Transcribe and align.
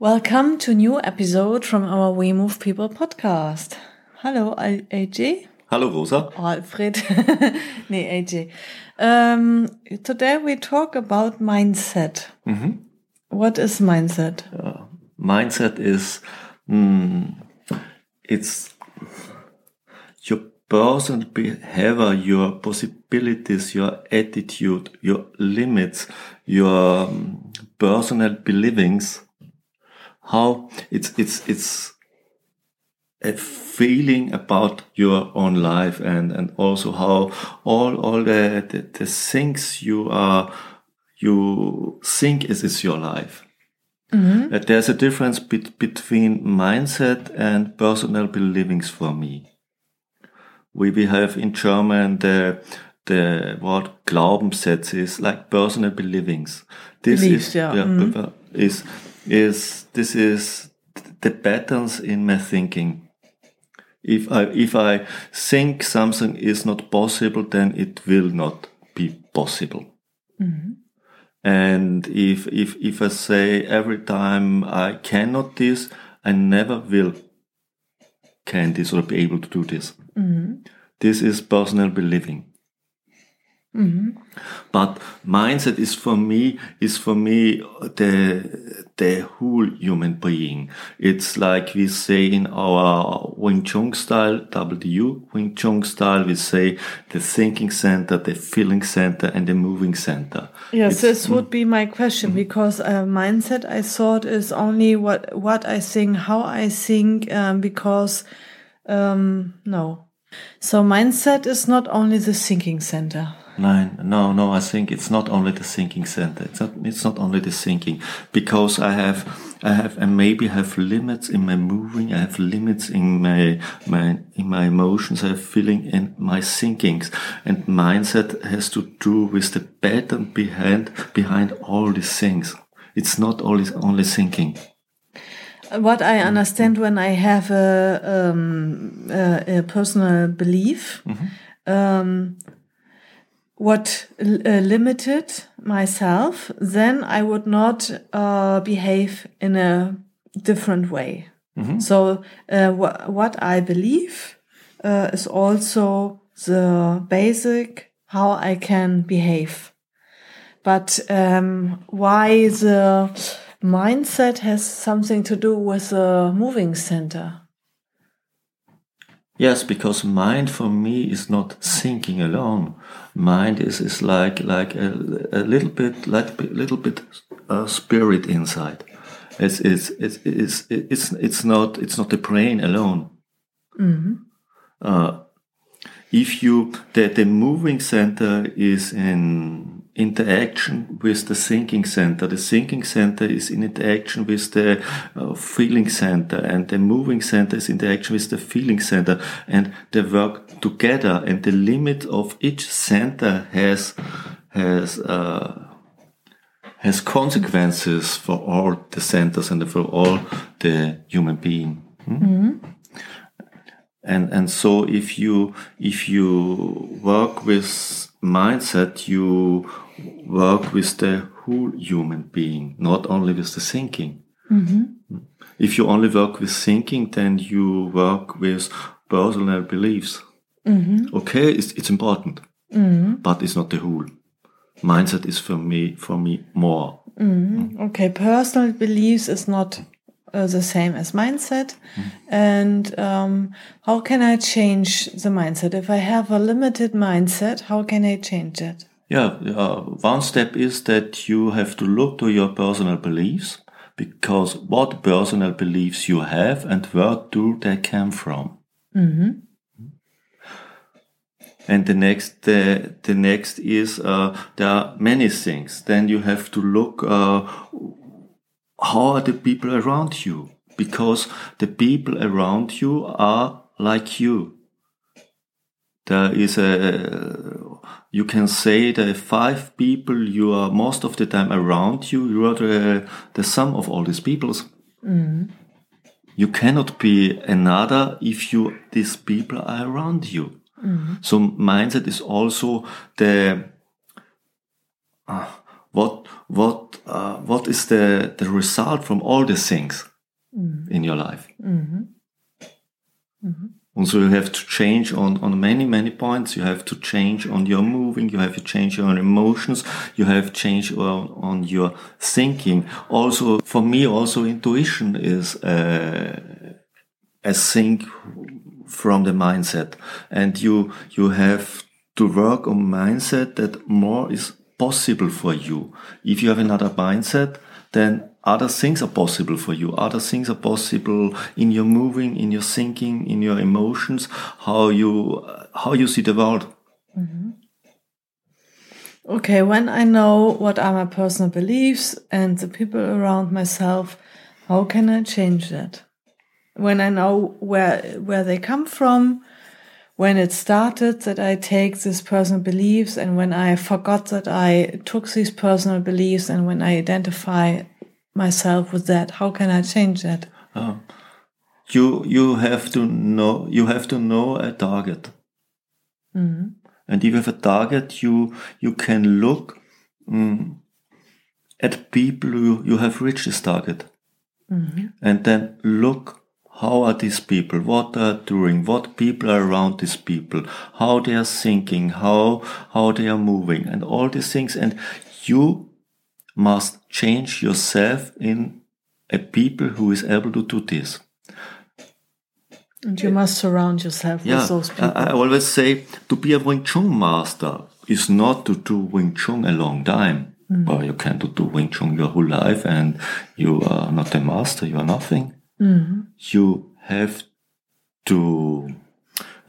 Welcome 0.00 0.58
to 0.58 0.70
a 0.70 0.74
new 0.74 1.00
episode 1.00 1.64
from 1.64 1.82
our 1.82 2.12
We 2.12 2.32
Move 2.32 2.60
People 2.60 2.88
podcast. 2.88 3.76
Hello, 4.18 4.54
AJ. 4.56 5.48
Hallo 5.66 5.90
Rosa. 5.90 6.30
Alfred. 6.36 6.96
nee, 7.88 8.04
AJ. 8.04 8.52
Um, 9.00 9.68
today 10.04 10.36
we 10.38 10.54
talk 10.54 10.94
about 10.94 11.40
mindset. 11.40 12.28
Mhm. 12.46 12.84
What 13.30 13.58
is 13.58 13.80
mindset? 13.80 14.44
Mindset 15.18 15.80
is 15.80 16.20
mm, 16.70 17.34
it's 18.22 18.72
your 20.22 20.38
personal 20.68 21.26
behavior, 21.26 22.14
your 22.14 22.52
possibilities, 22.60 23.74
your 23.74 23.98
attitude, 24.12 24.90
your 25.00 25.26
limits, 25.40 26.06
your 26.46 27.08
um, 27.08 27.52
personal 27.80 28.36
beliefs. 28.44 29.22
How 30.28 30.68
it's 30.90 31.12
it's 31.18 31.48
it's 31.48 31.92
a 33.22 33.32
feeling 33.32 34.32
about 34.32 34.82
your 34.94 35.32
own 35.34 35.54
life 35.54 36.00
and 36.00 36.32
and 36.32 36.52
also 36.56 36.92
how 36.92 37.32
all 37.64 37.96
all 37.96 38.24
the 38.24 38.64
the, 38.68 38.82
the 38.98 39.06
things 39.06 39.82
you 39.82 40.08
are 40.10 40.52
you 41.20 42.00
think 42.04 42.44
is 42.44 42.62
is 42.62 42.84
your 42.84 42.98
life. 42.98 43.44
Uh, 44.54 44.58
There's 44.58 44.88
a 44.88 44.94
difference 44.94 45.38
bet 45.38 45.78
between 45.78 46.42
mindset 46.44 47.30
and 47.36 47.76
personal 47.76 48.26
beliefs 48.26 48.88
for 48.90 49.12
me. 49.14 49.52
We, 50.72 50.90
we 50.90 51.06
have 51.06 51.36
in 51.36 51.52
German 51.52 52.18
the, 52.18 52.62
the 53.04 53.58
word 53.60 53.90
Glaubenssätze 54.06 54.94
is 54.94 55.20
like 55.20 55.50
personal 55.50 55.90
beliefs. 55.90 56.64
This 57.02 57.20
Beliefs, 57.20 57.48
is, 57.48 57.54
yeah, 57.54 57.74
mhm. 57.74 58.16
uh, 58.16 58.30
is, 58.52 58.84
is, 59.26 59.86
this 59.92 60.14
is 60.14 60.70
the 61.20 61.30
patterns 61.30 62.00
in 62.00 62.26
my 62.26 62.38
thinking. 62.38 63.08
If 64.02 64.30
I, 64.32 64.44
if 64.44 64.74
I 64.74 65.06
think 65.32 65.82
something 65.82 66.36
is 66.36 66.64
not 66.64 66.90
possible, 66.90 67.44
then 67.44 67.74
it 67.76 68.06
will 68.06 68.30
not 68.30 68.68
be 68.94 69.20
possible. 69.32 69.84
And 71.44 72.06
if, 72.08 72.46
if, 72.48 72.76
if 72.76 73.02
I 73.02 73.08
say 73.08 73.64
every 73.64 73.98
time 73.98 74.64
I 74.64 74.94
cannot 75.02 75.56
this, 75.56 75.88
I 76.24 76.32
never 76.32 76.78
will 76.78 77.14
can 78.44 78.72
this 78.72 78.92
or 78.92 79.02
be 79.02 79.16
able 79.18 79.38
to 79.38 79.48
do 79.48 79.64
this. 79.64 79.94
This 81.00 81.22
is 81.22 81.40
personal 81.40 81.90
believing. 81.90 82.44
But 84.72 84.98
mindset 85.26 85.78
is 85.78 85.94
for 85.94 86.16
me, 86.16 86.58
is 86.80 86.98
for 86.98 87.14
me 87.14 87.58
the, 87.96 88.86
the 88.96 89.20
whole 89.20 89.66
human 89.78 90.14
being. 90.14 90.70
It's 90.98 91.36
like 91.36 91.74
we 91.74 91.88
say 91.88 92.26
in 92.26 92.46
our 92.48 93.34
WingTsun 93.38 93.94
style, 93.94 94.38
W 94.50 95.22
WingTsun 95.32 95.84
style, 95.86 96.24
we 96.26 96.34
say 96.34 96.76
the 97.10 97.20
thinking 97.20 97.70
center, 97.70 98.18
the 98.18 98.34
feeling 98.34 98.82
center, 98.82 99.28
and 99.34 99.46
the 99.46 99.54
moving 99.54 99.94
center. 99.94 100.48
Yes, 100.72 100.92
It's- 100.92 101.00
this 101.02 101.28
would 101.28 101.50
be 101.50 101.64
my 101.64 101.86
question 101.86 102.32
because 102.32 102.80
uh, 102.80 103.04
mindset 103.04 103.64
I 103.64 103.82
thought 103.82 104.24
is 104.24 104.52
only 104.52 104.96
what 104.96 105.34
what 105.36 105.64
I 105.66 105.80
think, 105.80 106.16
how 106.16 106.42
I 106.42 106.68
think, 106.68 107.32
um, 107.32 107.60
because 107.60 108.24
um, 108.86 109.54
no. 109.64 110.04
So 110.60 110.82
mindset 110.82 111.46
is 111.46 111.66
not 111.68 111.88
only 111.90 112.18
the 112.18 112.34
thinking 112.34 112.80
center. 112.80 113.34
Nine. 113.58 113.98
No, 114.04 114.32
no, 114.32 114.52
I 114.52 114.60
think 114.60 114.92
it's 114.92 115.10
not 115.10 115.28
only 115.28 115.50
the 115.50 115.64
thinking 115.64 116.06
center. 116.06 116.44
It's 116.44 116.60
not, 116.60 116.70
it's 116.84 117.04
not 117.04 117.18
only 117.18 117.40
the 117.40 117.50
thinking 117.50 118.00
because 118.32 118.78
I 118.78 118.92
have, 118.92 119.26
I 119.62 119.72
have, 119.72 119.98
I 119.98 120.06
maybe 120.06 120.46
have 120.46 120.78
limits 120.78 121.28
in 121.28 121.44
my 121.44 121.56
moving. 121.56 122.14
I 122.14 122.18
have 122.18 122.38
limits 122.38 122.88
in 122.88 123.20
my, 123.20 123.60
my, 123.86 124.18
in 124.34 124.48
my 124.48 124.66
emotions. 124.66 125.24
I 125.24 125.28
have 125.28 125.42
feeling 125.42 125.86
in 125.86 126.14
my 126.18 126.40
thinkings 126.40 127.10
and 127.44 127.66
mindset 127.66 128.42
has 128.44 128.70
to 128.70 128.82
do 129.00 129.24
with 129.24 129.52
the 129.52 129.60
pattern 129.60 130.26
behind, 130.26 130.92
behind 131.12 131.52
all 131.52 131.92
these 131.92 132.16
things. 132.16 132.54
It's 132.94 133.18
not 133.18 133.40
always 133.40 133.72
only 133.72 134.04
thinking. 134.04 134.56
What 135.72 136.00
I 136.00 136.20
understand 136.20 136.78
when 136.78 136.96
I 136.96 137.08
have 137.08 137.50
a, 137.50 138.30
um, 138.30 139.08
a, 139.10 139.58
a 139.58 139.62
personal 139.62 140.28
belief, 140.28 141.02
um, 141.66 142.38
what 143.58 144.06
uh, 144.20 144.60
limited 144.60 145.44
myself, 145.60 146.50
then 146.60 147.04
I 147.04 147.22
would 147.22 147.46
not 147.46 147.90
uh, 148.12 148.60
behave 148.60 149.26
in 149.40 149.56
a 149.56 149.96
different 150.42 150.90
way. 150.90 151.28
So 151.80 152.22
uh, 152.48 152.70
wh- 152.70 153.08
what 153.10 153.42
I 153.42 153.60
believe 153.60 154.38
uh, 154.84 155.10
is 155.12 155.26
also 155.26 156.20
the 156.46 157.04
basic 157.08 157.92
how 158.06 158.30
I 158.30 158.54
can 158.54 159.02
behave. 159.02 159.72
But 160.62 161.00
um, 161.10 161.82
why 161.88 162.48
the 162.48 163.10
mindset 163.62 164.38
has 164.38 164.64
something 164.64 165.24
to 165.24 165.36
do 165.36 165.58
with 165.58 165.90
the 165.90 166.32
moving 166.32 166.74
center? 166.76 167.47
Yes, 169.38 169.62
because 169.62 170.02
mind 170.02 170.50
for 170.50 170.68
me 170.68 171.04
is 171.04 171.30
not 171.30 171.52
thinking 171.62 172.20
alone. 172.20 172.74
Mind 173.14 173.60
is, 173.60 173.80
is 173.80 174.02
like 174.02 174.40
like 174.40 174.74
a, 174.74 174.92
a 175.32 175.44
little 175.44 175.68
bit 175.68 176.06
like 176.08 176.40
a 176.40 176.42
little 176.42 176.76
bit 176.76 177.02
uh, 177.48 177.66
spirit 177.66 178.26
inside. 178.26 178.84
It's 179.38 179.60
it's 179.60 179.90
it's 179.90 180.18
it's 180.24 180.66
it's 180.68 181.12
it's 181.12 181.44
not 181.44 181.78
it's 181.78 181.96
not 181.96 182.10
the 182.10 182.16
brain 182.18 182.60
alone. 182.60 183.10
Uh, 184.82 185.20
if 186.10 186.42
you 186.42 186.72
the 186.94 187.08
the 187.08 187.24
moving 187.24 187.78
center 187.80 188.52
is 188.56 188.92
in 188.92 189.82
interaction 189.98 190.98
with 191.02 191.26
the 191.26 191.34
thinking 191.34 191.84
center. 191.84 192.26
The 192.26 192.36
thinking 192.36 192.84
center 192.84 193.24
is 193.24 193.50
in 193.50 193.62
interaction 193.62 194.24
with 194.26 194.52
the 194.52 194.82
uh, 195.16 195.34
feeling 195.34 195.88
center, 195.88 196.36
and 196.36 196.68
the 196.68 196.78
moving 196.78 197.20
center 197.20 197.56
is 197.56 197.68
in 197.68 197.74
interaction 197.74 198.14
with 198.14 198.30
the 198.30 198.38
feeling 198.38 198.80
center, 198.80 199.20
and 199.48 199.74
they 199.90 200.02
work 200.02 200.60
together. 200.60 201.22
And 201.26 201.42
the 201.42 201.52
limit 201.52 202.06
of 202.06 202.36
each 202.40 202.70
center 202.70 203.48
has 203.52 203.94
has 204.50 205.00
uh, 205.00 205.68
has 206.78 207.00
consequences 207.00 208.16
for 208.16 208.38
all 208.38 208.76
the 208.90 209.00
centers 209.00 209.50
and 209.50 209.68
for 209.68 209.82
all 209.82 210.20
the 210.60 211.00
human 211.08 211.36
being. 211.36 211.82
And 214.04 214.32
and 214.32 214.50
so 214.50 214.84
if 214.88 215.18
you 215.18 215.54
if 215.78 216.08
you 216.08 217.00
work 217.02 217.44
with 217.44 218.08
mindset, 218.22 219.08
you 219.08 219.68
work 220.26 220.72
with 220.72 220.96
the 220.98 221.28
whole 221.44 221.72
human 221.76 222.22
being, 222.22 222.76
not 222.78 223.06
only 223.08 223.32
with 223.32 223.54
the 223.54 223.60
thinking. 223.60 224.22
Mm-hmm. 224.50 225.16
If 225.58 225.76
you 225.76 225.86
only 225.86 226.08
work 226.08 226.40
with 226.40 226.50
thinking, 226.50 227.10
then 227.10 227.38
you 227.38 227.90
work 227.92 228.38
with 228.38 228.70
personal 229.08 229.62
beliefs. 229.62 230.22
Mm-hmm. 230.66 231.16
Okay, 231.16 231.52
it's, 231.52 231.72
it's 231.72 231.90
important, 231.90 232.40
mm-hmm. 232.72 233.14
but 233.16 233.42
it's 233.42 233.56
not 233.56 233.70
the 233.70 233.78
whole. 233.78 234.06
Mindset 234.82 235.26
is 235.26 235.38
for 235.38 235.56
me 235.56 235.96
for 235.96 236.16
me 236.16 236.44
more. 236.54 237.00
Mm. 237.18 237.80
Okay, 237.88 238.10
personal 238.10 238.72
beliefs 238.72 239.28
is 239.28 239.48
not 239.48 239.82
uh, 240.32 240.46
the 240.46 240.62
same 240.62 240.94
as 240.94 241.12
mindset. 241.12 241.74
Mm. 241.96 242.10
And 242.28 242.98
um, 242.98 243.54
how 243.82 244.00
can 244.00 244.22
I 244.22 244.36
change 244.36 245.06
the 245.06 245.30
mindset? 245.30 245.74
If 245.74 245.90
I 245.90 245.96
have 245.96 246.30
a 246.30 246.38
limited 246.38 246.92
mindset, 246.92 247.62
how 247.62 247.82
can 247.82 248.04
I 248.04 248.16
change 248.16 248.60
it? 248.60 248.84
Yeah, 249.08 249.38
uh, 249.56 249.80
one 249.82 250.20
step 250.20 250.56
is 250.56 250.84
that 250.84 251.28
you 251.28 251.50
have 251.50 251.76
to 251.76 251.84
look 251.84 252.18
to 252.18 252.28
your 252.28 252.48
personal 252.48 252.96
beliefs 252.96 253.58
because 253.96 254.56
what 254.56 255.02
personal 255.02 255.52
beliefs 255.52 256.08
you 256.08 256.20
have 256.20 256.64
and 256.66 256.86
where 256.86 257.16
do 257.30 257.58
they 257.58 257.78
come 257.78 258.10
from. 258.10 258.58
And 261.66 261.86
the 261.86 261.94
next, 261.94 262.42
the, 262.42 262.96
the 263.02 263.14
next 263.14 263.58
is 263.58 263.98
uh, 264.00 264.36
there 264.56 264.68
are 264.68 264.96
many 264.98 265.28
things. 265.28 265.82
Then 265.82 266.08
you 266.08 266.20
have 266.20 266.50
to 266.52 266.60
look 266.60 267.02
uh, 267.02 267.42
how 268.80 269.06
are 269.14 269.20
the 269.20 269.32
people 269.32 269.74
around 269.74 270.24
you 270.24 270.50
because 270.76 271.28
the 271.58 271.66
people 271.66 272.22
around 272.22 272.80
you 272.80 273.04
are 273.06 273.64
like 273.78 274.20
you. 274.20 274.58
There 276.06 276.32
is 276.32 276.56
a, 276.56 277.67
you 278.10 278.24
can 278.24 278.48
say 278.48 278.92
the 278.92 279.14
five 279.14 279.76
people 279.76 280.28
you 280.28 280.52
are 280.52 280.70
most 280.70 281.04
of 281.04 281.16
the 281.16 281.26
time 281.26 281.52
around 281.52 282.12
you, 282.12 282.28
you 282.28 282.46
are 282.46 282.54
the, 282.54 283.08
the 283.34 283.44
sum 283.44 283.74
of 283.74 283.88
all 283.88 284.04
these 284.04 284.20
peoples. 284.20 284.64
Mm. 285.04 285.50
You 286.36 286.48
cannot 286.48 286.98
be 286.98 287.38
another 287.40 288.18
if 288.20 288.52
you, 288.52 288.78
these 288.92 289.16
people 289.16 289.58
are 289.58 289.86
around 289.86 290.32
you. 290.32 290.60
Mm. 290.84 291.24
So 291.24 291.38
mindset 291.38 292.06
is 292.06 292.20
also 292.20 292.84
the, 293.16 293.64
uh, 295.26 295.46
what, 295.92 296.26
what, 296.46 297.00
uh, 297.06 297.36
what 297.38 297.66
is 297.68 297.86
the, 297.86 298.34
the 298.38 298.48
result 298.48 299.04
from 299.04 299.20
all 299.22 299.44
the 299.44 299.56
things 299.56 300.08
mm. 300.56 300.88
in 300.90 301.04
your 301.04 301.16
life? 301.16 301.48
And 303.42 303.68
so 304.06 304.18
you 304.18 304.28
have 304.28 304.52
to 304.52 304.66
change 304.66 305.12
on, 305.12 305.38
on 305.38 305.58
many, 305.58 305.84
many 305.84 306.10
points. 306.10 306.56
You 306.56 306.62
have 306.62 306.84
to 306.84 306.96
change 306.96 307.48
on 307.48 307.66
your 307.66 307.82
moving. 307.82 308.28
You 308.28 308.38
have 308.38 308.54
to 308.54 308.60
change 308.60 308.98
your 308.98 309.16
emotions. 309.18 309.82
You 310.14 310.26
have 310.26 310.52
change 310.52 310.92
on, 310.96 311.34
on 311.42 311.64
your 311.64 311.94
thinking. 312.20 312.88
Also, 313.08 313.58
for 313.60 313.82
me, 313.82 314.06
also 314.06 314.44
intuition 314.44 315.16
is 315.16 315.56
uh, 315.64 316.40
a 317.42 317.54
thing 317.54 318.06
from 318.86 319.24
the 319.24 319.32
mindset. 319.32 319.94
And 320.30 320.60
you, 320.60 320.92
you 321.10 321.30
have 321.30 321.84
to 322.16 322.28
work 322.28 322.66
on 322.66 322.86
mindset 322.86 323.56
that 323.56 323.88
more 323.88 324.32
is 324.32 324.52
possible 324.78 325.30
for 325.30 325.54
you. 325.54 325.92
If 326.24 326.42
you 326.42 326.50
have 326.50 326.58
another 326.58 326.90
mindset, 326.90 327.56
then 327.92 328.30
other 328.54 328.68
things 328.68 329.02
are 329.02 329.14
possible 329.22 329.56
for 329.56 329.74
you. 329.74 329.92
Other 329.92 330.20
things 330.20 330.48
are 330.48 330.60
possible 330.70 331.34
in 331.56 331.70
your 331.70 331.84
moving, 331.84 332.36
in 332.36 332.50
your 332.50 332.62
thinking, 332.62 333.26
in 333.26 333.42
your 333.42 333.58
emotions, 333.58 334.28
how 334.66 334.88
you, 334.88 335.46
how 335.74 335.92
you 335.92 336.06
see 336.06 336.22
the 336.22 336.34
world. 336.34 336.66
Mm-hmm. 337.18 337.50
Okay, 339.28 339.60
when 339.60 339.90
I 339.90 340.04
know 340.04 340.56
what 340.58 340.78
are 340.78 340.94
my 340.94 341.04
personal 341.04 341.50
beliefs 341.50 342.18
and 342.30 342.56
the 342.58 342.68
people 342.68 343.00
around 343.00 343.52
myself, 343.52 344.16
how 344.68 344.84
can 344.84 345.10
I 345.10 345.22
change 345.22 345.68
that? 345.68 346.02
When 346.74 347.00
I 347.00 347.10
know 347.10 347.56
where 347.60 348.00
where 348.28 348.44
they 348.44 348.58
come 348.58 348.86
from, 348.86 349.42
when 350.16 350.36
it 350.36 350.52
started 350.52 351.22
that 351.22 351.38
I 351.38 351.56
take 351.56 352.00
these 352.00 352.22
personal 352.22 352.62
beliefs 352.62 353.18
and 353.18 353.36
when 353.36 353.52
I 353.52 353.76
forgot 353.76 354.26
that 354.26 354.48
I 354.48 355.00
took 355.04 355.28
these 355.28 355.50
personal 355.50 356.00
beliefs 356.00 356.48
and 356.48 356.66
when 356.66 356.80
I 356.80 356.96
identify 356.96 357.82
myself 358.38 358.92
with 358.92 359.06
that, 359.08 359.32
how 359.32 359.50
can 359.50 359.68
I 359.70 359.82
change 359.82 360.22
that? 360.22 360.46
You, 361.90 362.24
you 362.24 362.56
have 362.56 362.90
to 362.92 363.04
know, 363.04 363.66
you 363.70 363.86
have 363.86 364.06
to 364.08 364.18
know 364.18 364.56
a 364.56 364.72
target. 364.72 365.30
And 367.08 367.24
if 367.24 367.30
you 367.30 367.36
have 367.36 367.48
a 367.48 367.52
target, 367.52 368.22
you, 368.22 368.54
you 368.80 368.92
can 368.94 369.40
look 369.40 369.78
mm, 370.30 370.76
at 371.80 372.10
people 372.10 372.50
you, 372.50 372.82
you 372.84 372.96
have 372.98 373.22
reached 373.22 373.46
this 373.46 373.60
target. 373.60 374.04
And 375.22 375.44
then 375.44 375.78
look 375.82 376.42
how 376.80 377.02
are 377.02 377.14
these 377.14 377.40
people, 377.40 377.80
what 377.80 378.12
they 378.12 378.20
are 378.20 378.34
doing, 378.34 378.84
what 378.84 379.16
people 379.16 379.50
are 379.50 379.62
around 379.62 379.98
these 379.98 380.16
people, 380.16 380.62
how 380.94 381.18
they 381.20 381.34
are 381.34 381.44
thinking, 381.44 382.10
how, 382.10 382.62
how 382.92 383.10
they 383.12 383.26
are 383.26 383.38
moving? 383.38 383.86
And 383.88 384.04
all 384.04 384.28
these 384.28 384.52
things. 384.52 384.76
And 384.76 384.96
you 385.44 385.87
must 386.58 387.08
change 387.08 387.62
yourself 387.62 388.32
in 388.40 388.80
a 389.30 389.38
people 389.38 389.88
who 389.90 390.10
is 390.10 390.24
able 390.24 390.50
to 390.50 390.66
do 390.66 390.80
this. 390.80 391.20
And 393.04 393.22
you 393.22 393.30
must 393.30 393.58
surround 393.58 394.02
yourself 394.02 394.44
Yeah, 394.44 394.58
with 394.58 394.68
those 394.68 394.88
people. 394.90 395.12
I, 395.14 395.26
I 395.26 395.32
always 395.32 395.68
say 395.68 396.04
to 396.28 396.34
be 396.34 396.52
a 396.52 396.58
WingTsun 396.58 397.16
master 397.16 397.82
is 398.08 398.28
not 398.28 398.66
to 398.66 398.74
do 398.74 399.06
WingTsun 399.06 399.68
a 399.68 399.72
long 399.72 400.02
time. 400.02 400.56
Well, 400.68 401.04
you 401.04 401.14
can 401.14 401.38
do 401.38 401.46
WingTsun 401.46 402.18
your 402.18 402.28
whole 402.28 402.46
life 402.46 402.84
and 402.84 403.18
you 403.56 403.80
are 403.82 404.10
not 404.12 404.34
a 404.34 404.40
master, 404.40 404.84
you 404.86 404.98
are 404.98 405.06
nothing. 405.06 405.54
You 405.78 406.90
have 407.02 407.44
to, 408.26 408.94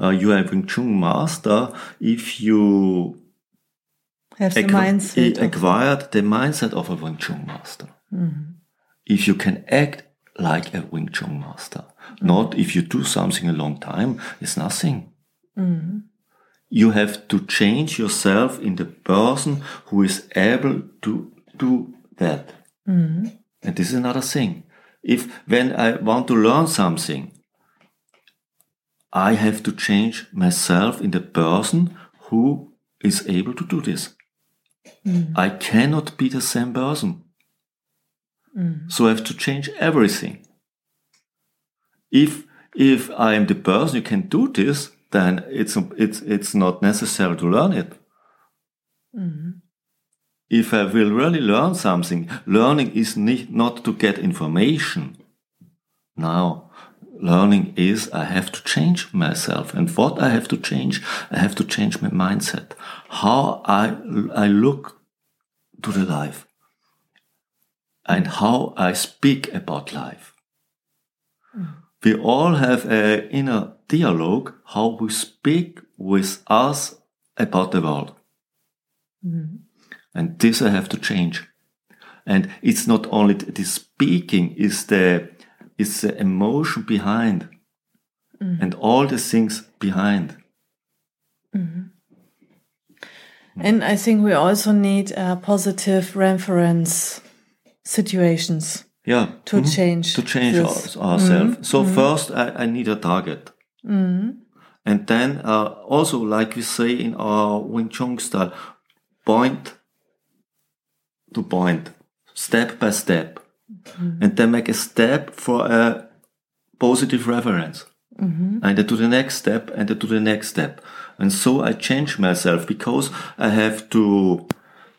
uh, 0.02 0.10
you 0.10 0.32
are 0.34 0.40
a 0.40 0.44
WingTsun 0.44 0.88
master 1.00 1.72
if 2.02 2.42
you 2.42 3.16
Have 4.40 4.54
the 4.54 4.64
mindset. 4.64 5.38
of- 5.38 5.44
acquired 5.44 6.12
the 6.12 6.22
mindset 6.22 6.74
of 6.74 6.90
a 6.90 6.96
WingTsun 6.96 7.46
master. 7.46 7.88
Mm-hmm. 8.14 8.52
If 9.06 9.28
you 9.28 9.36
can 9.36 9.66
act 9.68 10.04
like 10.38 10.74
a 10.74 10.82
WingTsun 10.82 11.40
master, 11.40 11.84
mm-hmm. 11.84 12.26
not 12.26 12.58
if 12.58 12.76
you 12.76 12.82
do 12.82 13.04
something 13.04 13.50
a 13.50 13.54
long 13.54 13.80
time, 13.80 14.20
it's 14.42 14.58
nothing. 14.58 15.12
Mm-hmm. 15.58 16.00
You 16.70 16.92
have 16.92 17.28
to 17.28 17.46
change 17.46 18.00
yourself 18.00 18.60
in 18.60 18.76
the 18.76 18.86
person 18.86 19.64
who 19.88 20.04
is 20.04 20.28
able 20.36 20.84
to 21.02 21.32
do 21.58 21.94
that. 22.18 22.54
And 23.64 23.76
this 23.76 23.90
is 23.90 23.96
another 23.96 24.22
thing. 24.22 24.64
If 25.04 25.28
when 25.48 25.74
I 25.74 25.98
want 25.98 26.28
to 26.28 26.36
learn 26.36 26.68
something, 26.68 27.32
I 29.12 29.34
have 29.34 29.64
to 29.64 29.72
change 29.72 30.28
myself 30.32 31.02
in 31.02 31.12
the 31.12 31.22
person 31.22 31.98
who 32.30 32.74
is 33.04 33.28
able 33.28 33.54
to 33.56 33.66
do 33.66 33.82
this. 33.82 34.16
I 35.36 35.50
cannot 35.50 36.18
be 36.18 36.30
the 36.30 36.42
same 36.42 36.74
person. 36.74 37.24
Mm. 38.58 38.92
So 38.92 39.06
I 39.06 39.10
have 39.10 39.24
to 39.26 39.34
change 39.34 39.70
everything. 39.80 40.46
If 42.12 42.46
if 42.76 43.10
I 43.12 43.34
am 43.34 43.48
the 43.48 43.56
person 43.56 43.98
who 43.98 44.02
can 44.02 44.22
do 44.28 44.48
this, 44.48 44.92
then 45.12 45.44
it's 45.50 45.76
it's 45.98 46.22
it's 46.22 46.56
not 46.56 46.82
necessary 46.82 47.36
to 47.38 47.50
learn 47.50 47.74
it. 47.74 47.94
Mm. 49.16 49.62
If 50.50 50.74
I 50.74 50.84
will 50.84 51.12
really 51.12 51.42
learn 51.42 51.76
something, 51.76 52.30
learning 52.46 52.92
is 52.96 53.16
not 53.16 53.84
to 53.84 53.94
get 53.94 54.18
information. 54.18 55.18
Now, 56.16 56.69
learning 57.20 57.74
is 57.76 58.10
I 58.12 58.24
have 58.24 58.52
to 58.52 58.64
change 58.64 59.14
myself. 59.14 59.74
And 59.74 59.90
what 59.96 60.22
I 60.22 60.30
have 60.30 60.48
to 60.48 60.58
change, 60.58 61.02
I 61.30 61.38
have 61.38 61.56
to 61.56 61.64
change 61.64 62.02
my 62.02 62.10
mindset. 62.10 62.72
How 63.10 63.62
I, 63.66 63.98
I 64.34 64.48
look 64.48 65.02
to 65.84 65.92
the 65.92 66.06
life. 66.06 66.48
And 68.06 68.28
how 68.28 68.74
I 68.76 68.94
speak 68.94 69.54
about 69.54 69.94
life. 69.94 70.34
Hmm. 71.54 71.66
We 72.04 72.16
all 72.16 72.56
have 72.56 72.86
an 72.86 73.30
inner 73.30 73.74
dialogue, 73.88 74.54
how 74.66 74.98
we 75.00 75.10
speak 75.10 75.80
with 75.98 76.42
us 76.48 76.96
about 77.38 77.72
the 77.72 77.82
world. 77.82 78.14
Mm-hmm. 79.26 79.58
And 80.16 80.40
this 80.40 80.62
I 80.62 80.70
have 80.70 80.90
to 80.90 80.98
change. 80.98 81.48
And 82.26 82.50
it's 82.62 82.88
not 82.88 83.08
only 83.12 83.34
the 83.34 83.52
the 83.52 83.64
speaking, 83.64 84.56
is 84.56 84.86
the, 84.86 85.30
is 85.80 86.02
the 86.02 86.16
emotion 86.20 86.84
behind 86.84 87.50
and 88.62 88.76
all 88.76 89.08
the 89.08 89.18
things 89.18 89.64
behind. 89.80 90.36
And 93.62 93.84
I 93.84 93.96
think 93.98 94.24
we 94.24 94.34
also 94.34 94.72
need 94.72 95.12
uh, 95.18 95.36
positive 95.38 96.16
reference 96.16 97.22
situations 97.84 98.86
Yeah. 99.06 99.28
to 99.46 99.58
mhm. 99.58 99.76
change. 99.76 100.14
To 100.16 100.22
change 100.22 100.56
this. 100.56 100.96
our- 100.96 101.14
ourselves. 101.14 101.68
So 101.68 101.84
first 101.84 102.32
I, 102.32 102.64
I 102.64 102.66
need 102.66 102.88
a 102.88 102.96
target. 102.96 103.52
And 104.86 105.08
then 105.08 105.42
uh, 105.44 105.66
also, 105.88 106.20
like 106.40 106.56
we 106.56 106.62
say 106.62 106.92
in 106.92 107.16
our 107.16 107.62
WingTsun 107.62 108.20
style, 108.20 108.52
point 109.26 109.74
to 111.34 111.44
point, 111.44 111.92
step 112.34 112.80
by 112.80 112.92
step. 112.92 113.40
Mm-hmm. 113.70 114.24
And 114.24 114.36
then 114.36 114.52
make 114.52 114.70
a 114.70 114.74
step 114.74 115.32
for 115.32 115.66
a 115.66 116.10
positive 116.80 117.28
reference. 117.28 117.86
Mm-hmm. 118.20 118.60
And 118.64 118.78
then 118.78 118.88
to 118.88 118.96
the 118.96 119.08
next 119.08 119.36
step 119.36 119.72
and 119.76 119.88
then 119.88 120.00
to 120.00 120.08
the 120.08 120.20
next 120.20 120.50
step. 120.50 120.82
And 121.18 121.32
so 121.32 121.62
I 121.62 121.74
change 121.74 122.20
myself 122.20 122.68
because 122.68 123.12
I 123.38 123.50
have 123.50 123.90
to, 123.92 124.48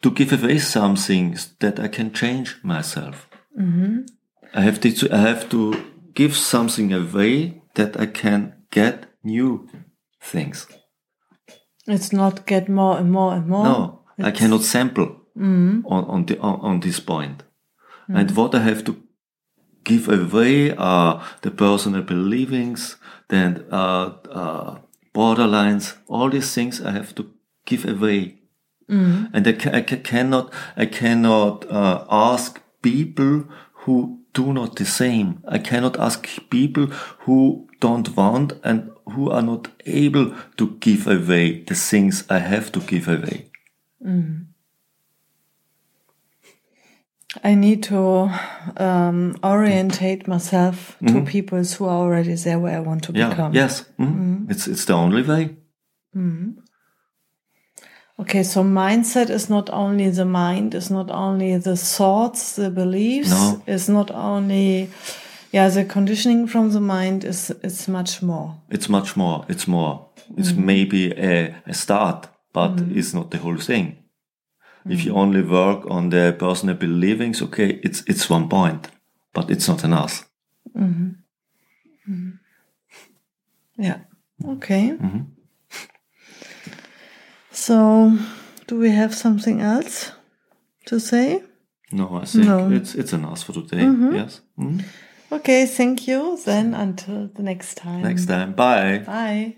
to 0.02 0.10
give 0.10 0.32
away 0.32 0.58
something 0.58 1.36
that 1.58 1.78
I 1.80 1.88
can 1.88 2.12
change 2.12 2.58
myself. 2.62 3.28
Mm-hmm. 3.58 4.00
I 4.54 4.60
have 4.62 4.80
to, 4.80 5.08
I 5.12 5.18
have 5.18 5.48
to 5.50 5.84
give 6.14 6.36
something 6.36 6.92
away 6.92 7.62
that 7.74 7.98
I 7.98 8.06
can 8.06 8.54
get 8.70 9.06
new 9.22 9.68
things. 10.20 10.66
It's 11.86 12.12
not 12.12 12.46
get 12.46 12.68
more 12.68 12.98
and 12.98 13.10
more 13.10 13.34
and 13.34 13.46
more. 13.46 13.64
No, 13.64 14.02
I 14.18 14.30
cannot 14.30 14.62
sample 14.62 15.16
on, 15.36 15.84
on, 15.84 16.26
the, 16.26 16.38
on, 16.38 16.60
on 16.60 16.80
this 16.80 17.00
point. 17.00 17.42
And 18.16 18.30
what 18.36 18.54
I 18.54 18.60
have 18.60 18.82
to 18.84 18.96
give 19.84 20.08
away 20.08 20.74
are 20.76 21.22
the 21.42 21.50
personal 21.50 22.02
beliefs, 22.02 22.96
then 23.28 23.64
uh, 23.70 24.12
uh, 24.30 24.78
borderlines, 25.14 25.96
all 26.08 26.30
these 26.30 26.52
things 26.54 26.80
I 26.80 26.90
have 26.92 27.14
to 27.14 27.22
give 27.66 27.84
away. 27.86 28.36
And 29.34 29.46
I, 29.46 29.52
ca- 29.52 29.70
I 29.78 29.82
ca- 29.82 30.02
cannot, 30.02 30.52
I 30.76 30.86
cannot 30.86 31.64
uh, 31.70 32.04
ask 32.10 32.60
people 32.82 33.44
who 33.84 34.18
do 34.34 34.52
not 34.52 34.76
the 34.76 34.84
same. 34.84 35.42
I 35.48 35.58
cannot 35.58 35.98
ask 35.98 36.26
people 36.50 36.86
who 37.26 37.68
don't 37.80 38.16
want 38.16 38.52
and 38.64 38.90
who 39.14 39.30
are 39.30 39.42
not 39.42 39.68
able 39.86 40.34
to 40.56 40.76
give 40.80 41.06
away 41.06 41.62
the 41.64 41.74
things 41.74 42.24
I 42.28 42.38
have 42.38 42.70
to 42.72 42.80
give 42.80 43.08
away. 43.08 43.50
I 47.44 47.54
need 47.54 47.82
to 47.84 48.30
um, 48.76 49.36
orientate 49.42 50.26
myself 50.26 50.96
to 50.98 51.04
mm-hmm. 51.12 51.24
people 51.26 51.62
who 51.62 51.84
are 51.84 51.98
already 51.98 52.34
there 52.34 52.58
where 52.58 52.76
I 52.76 52.80
want 52.80 53.04
to 53.04 53.12
Yeah. 53.12 53.30
become. 53.30 53.54
Yes. 53.54 53.84
Mhm. 53.98 54.50
It's 54.50 54.66
it's 54.66 54.84
the 54.84 54.94
only 54.94 55.22
way. 55.22 55.56
Mm-hmm. 56.16 56.50
Okay, 58.18 58.42
so 58.42 58.62
mindset 58.62 59.30
is 59.30 59.48
not 59.48 59.70
only 59.70 60.10
the 60.10 60.24
mind, 60.24 60.74
it's 60.74 60.90
not 60.90 61.10
only 61.10 61.56
the 61.58 61.76
thoughts, 61.76 62.54
the 62.56 62.70
beliefs, 62.70 63.30
No. 63.30 63.62
is 63.66 63.88
not 63.88 64.10
only 64.10 64.88
yeah, 65.52 65.68
the 65.70 65.84
conditioning 65.84 66.46
from 66.48 66.70
the 66.70 66.80
mind 66.80 67.24
is 67.24 67.50
it's 67.62 67.88
much 67.88 68.22
more. 68.22 68.54
It's 68.68 68.88
much 68.88 69.16
more. 69.16 69.44
It's 69.48 69.66
more. 69.66 70.06
It's 70.36 70.52
maybe 70.52 71.12
a, 71.16 71.54
a 71.66 71.74
start, 71.74 72.28
but 72.52 72.80
it's 72.94 73.12
not 73.14 73.30
the 73.30 73.38
whole 73.38 73.58
thing. 73.58 73.96
If 74.86 75.04
you 75.04 75.12
mm. 75.12 75.16
only 75.18 75.42
work 75.42 75.90
on 75.90 76.10
the 76.10 76.34
personal 76.38 76.74
believings, 76.74 77.42
okay, 77.42 77.80
it's 77.82 78.02
it's 78.06 78.30
one 78.30 78.48
point, 78.48 78.88
but 79.32 79.50
it's 79.50 79.68
not 79.68 79.84
enough. 79.84 80.28
Mm-hmm. 80.74 81.10
Mm-hmm. 82.10 82.30
Yeah. 83.82 83.98
Okay. 84.44 84.90
Mm-hmm. 84.90 85.20
So, 87.52 88.18
do 88.66 88.78
we 88.78 88.90
have 88.90 89.14
something 89.14 89.60
else 89.60 90.12
to 90.86 90.98
say? 90.98 91.42
No, 91.92 92.20
I 92.22 92.24
think 92.24 92.46
No. 92.46 92.70
it's 92.72 92.94
it's 92.94 93.12
enough 93.12 93.42
for 93.42 93.52
today. 93.52 93.84
Yes. 94.12 94.40
Mhm. 94.56 94.84
Okay, 95.32 95.66
thank 95.66 96.08
you. 96.08 96.38
Then 96.44 96.74
until 96.74 97.28
the 97.34 97.42
next 97.42 97.76
time. 97.76 98.02
Next 98.02 98.26
time. 98.26 98.52
Bye. 98.52 98.98
Bye. 99.06 99.56